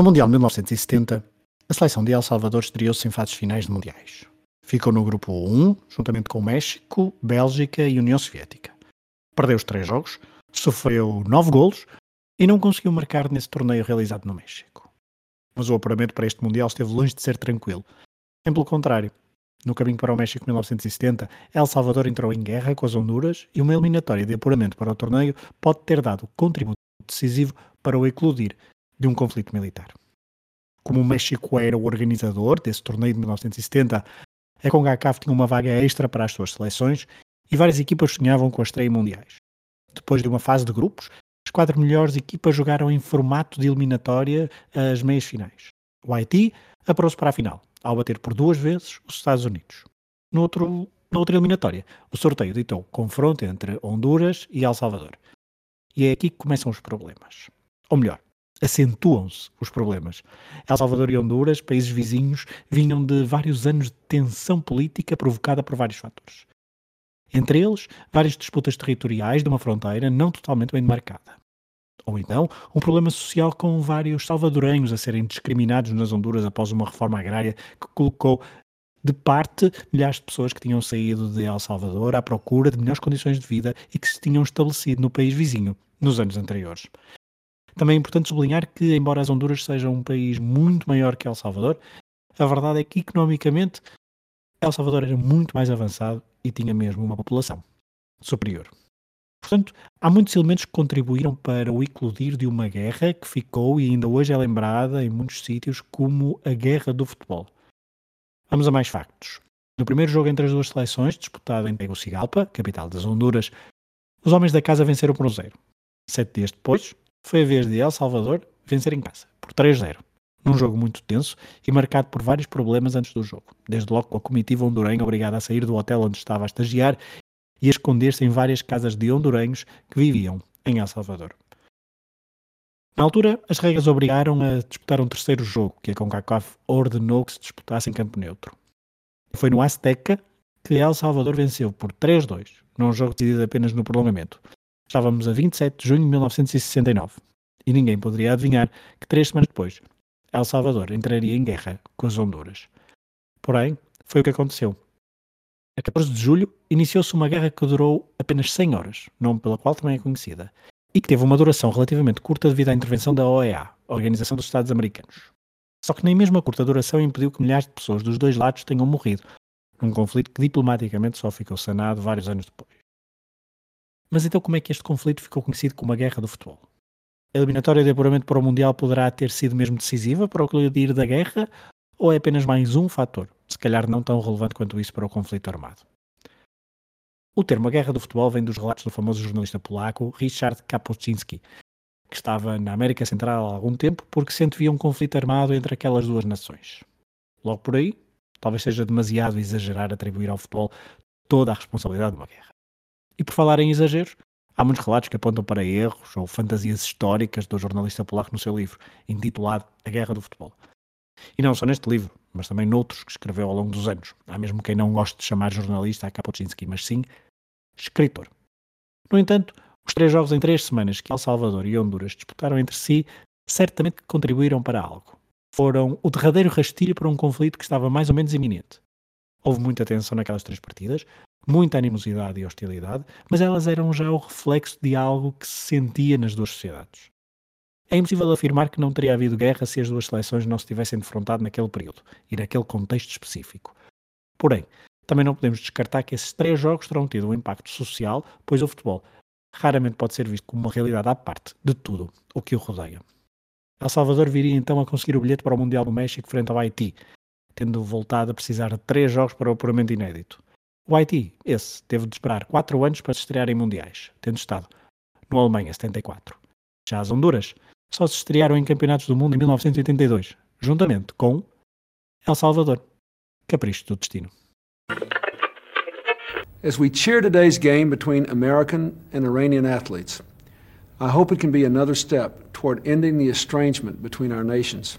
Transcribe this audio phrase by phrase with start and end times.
[0.00, 1.22] No Mundial 1970,
[1.68, 4.24] a seleção de El Salvador estreou-se em fases finais de mundiais.
[4.64, 8.72] Ficou no grupo 1, juntamente com México, Bélgica e União Soviética.
[9.36, 10.18] Perdeu os três jogos,
[10.50, 11.84] sofreu nove golos
[12.38, 14.90] e não conseguiu marcar nesse torneio realizado no México.
[15.54, 17.84] Mas o apuramento para este Mundial esteve longe de ser tranquilo.
[18.42, 19.12] Bem pelo contrário.
[19.66, 23.60] No caminho para o México 1970, El Salvador entrou em guerra com as Honduras e
[23.60, 28.56] uma eliminatória de apuramento para o torneio pode ter dado contributo decisivo para o eclodir
[29.00, 29.88] de um conflito militar.
[30.84, 34.04] Como o México era o organizador desse torneio de 1970,
[34.62, 37.06] a CONCACAF tinha uma vaga extra para as suas seleções
[37.50, 39.36] e várias equipas sonhavam com a estreia mundiais.
[39.94, 41.10] Depois de uma fase de grupos,
[41.46, 45.68] as quatro melhores equipas jogaram em formato de eliminatória as meias finais.
[46.06, 46.52] O Haiti
[46.86, 49.84] apurou-se para a final, ao bater por duas vezes os Estados Unidos.
[50.30, 55.18] No outro, na outra eliminatória, o sorteio ditou confronto entre Honduras e El Salvador.
[55.96, 57.50] E é aqui que começam os problemas.
[57.88, 58.20] Ou melhor,
[58.60, 60.22] acentuam-se os problemas.
[60.68, 65.76] El Salvador e Honduras, países vizinhos, vinham de vários anos de tensão política provocada por
[65.76, 66.46] vários fatores.
[67.32, 71.40] Entre eles, várias disputas territoriais de uma fronteira não totalmente bem demarcada.
[72.04, 76.86] Ou então, um problema social com vários salvadorenhos a serem discriminados nas Honduras após uma
[76.86, 78.42] reforma agrária que colocou
[79.02, 83.00] de parte milhares de pessoas que tinham saído de El Salvador à procura de melhores
[83.00, 86.86] condições de vida e que se tinham estabelecido no país vizinho nos anos anteriores.
[87.74, 91.34] Também é importante sublinhar que, embora as Honduras sejam um país muito maior que El
[91.34, 91.78] Salvador,
[92.38, 93.80] a verdade é que economicamente
[94.60, 97.62] El Salvador era muito mais avançado e tinha mesmo uma população
[98.20, 98.68] superior.
[99.40, 103.90] Portanto, há muitos elementos que contribuíram para o eclodir de uma guerra que ficou e
[103.90, 107.46] ainda hoje é lembrada em muitos sítios como a Guerra do Futebol.
[108.50, 109.40] Vamos a mais factos.
[109.78, 113.50] No primeiro jogo entre as duas seleções, disputado em Tegucigalpa, capital das Honduras,
[114.22, 115.58] os homens da casa venceram por um zero.
[116.08, 116.94] Sete dias depois,
[117.24, 119.98] foi a vez de El Salvador vencer em casa, por 3-0.
[120.44, 121.36] Num jogo muito tenso
[121.66, 123.54] e marcado por vários problemas antes do jogo.
[123.68, 126.96] Desde logo com a comitiva hondurenha obrigada a sair do hotel onde estava a estagiar
[127.60, 131.34] e a esconder-se em várias casas de hondurenhos que viviam em El Salvador.
[132.96, 137.32] Na altura, as regras obrigaram a disputar um terceiro jogo, que a CONCACAF ordenou que
[137.32, 138.54] se disputasse em campo neutro.
[139.32, 140.18] Foi no Azteca
[140.62, 144.40] que El Salvador venceu por 3-2, num jogo decidido apenas no prolongamento.
[144.90, 147.20] Estávamos a 27 de junho de 1969
[147.64, 148.68] e ninguém poderia adivinhar
[148.98, 149.80] que três semanas depois
[150.32, 152.68] El Salvador entraria em guerra com as Honduras.
[153.40, 154.74] Porém, foi o que aconteceu.
[155.78, 159.76] A 14 de julho iniciou-se uma guerra que durou apenas 100 horas, nome pela qual
[159.76, 160.52] também é conhecida,
[160.92, 164.72] e que teve uma duração relativamente curta devido à intervenção da OEA, Organização dos Estados
[164.72, 165.30] Americanos.
[165.84, 168.64] Só que nem mesmo a curta duração impediu que milhares de pessoas dos dois lados
[168.64, 169.22] tenham morrido,
[169.80, 172.79] num conflito que diplomaticamente só ficou sanado vários anos depois.
[174.12, 176.58] Mas então como é que este conflito ficou conhecido como a Guerra do Futebol?
[177.32, 180.92] A eliminatória de apuramento para o Mundial poderá ter sido mesmo decisiva para o colidir
[180.92, 181.48] da guerra
[181.96, 185.08] ou é apenas mais um fator, se calhar não tão relevante quanto isso para o
[185.08, 185.82] conflito armado?
[187.36, 191.40] O termo a Guerra do Futebol vem dos relatos do famoso jornalista polaco Richard Kapuscinski,
[192.10, 196.06] que estava na América Central há algum tempo porque se um conflito armado entre aquelas
[196.06, 196.82] duas nações.
[197.44, 197.94] Logo por aí,
[198.40, 200.72] talvez seja demasiado exagerar atribuir ao futebol
[201.28, 202.50] toda a responsabilidade de uma guerra.
[203.20, 204.16] E por falar em exageros,
[204.56, 208.56] há muitos relatos que apontam para erros ou fantasias históricas do jornalista polaco no seu
[208.56, 210.54] livro, intitulado A Guerra do Futebol.
[211.36, 214.14] E não só neste livro, mas também noutros que escreveu ao longo dos anos.
[214.26, 217.04] Há mesmo quem não goste de chamar jornalista a Kapuscinski, mas sim
[217.76, 218.26] escritor.
[219.12, 219.52] No entanto,
[219.86, 223.04] os três jogos em três semanas que El Salvador e Honduras disputaram entre si
[223.46, 225.20] certamente contribuíram para algo.
[225.54, 228.80] Foram o derradeiro rastilho para um conflito que estava mais ou menos iminente.
[229.44, 231.04] Houve muita tensão naquelas três partidas,
[231.50, 236.16] muita animosidade e hostilidade, mas elas eram já o reflexo de algo que se sentia
[236.16, 237.10] nas duas sociedades.
[237.90, 240.98] É impossível afirmar que não teria havido guerra se as duas seleções não se tivessem
[240.98, 243.74] defrontado naquele período e naquele contexto específico.
[244.38, 244.64] Porém,
[245.06, 248.68] também não podemos descartar que esses três jogos terão tido um impacto social, pois o
[248.68, 249.02] futebol
[249.52, 253.00] raramente pode ser visto como uma realidade à parte de tudo o que o rodeia.
[253.80, 256.58] El Salvador viria então a conseguir o bilhete para o Mundial do México frente ao
[256.58, 256.94] Haiti,
[257.56, 260.40] tendo voltado a precisar de três jogos para o apuramento inédito.
[260.90, 264.66] O Haiti, esse, teve de esperar 4 anos para se estrear em mundiais, tendo estado
[265.30, 266.36] no Alemanha 74.
[266.88, 267.54] Já as Honduras
[267.94, 271.44] só se estrearam em campeonatos do mundo em 1982, juntamente com
[272.26, 272.82] El Salvador.
[273.46, 274.28] Capricho do destino.
[276.64, 280.20] As we cheer today's game between American and Iranian athletes,
[281.00, 284.98] I hope it can be another step toward ending the estrangement between our nations.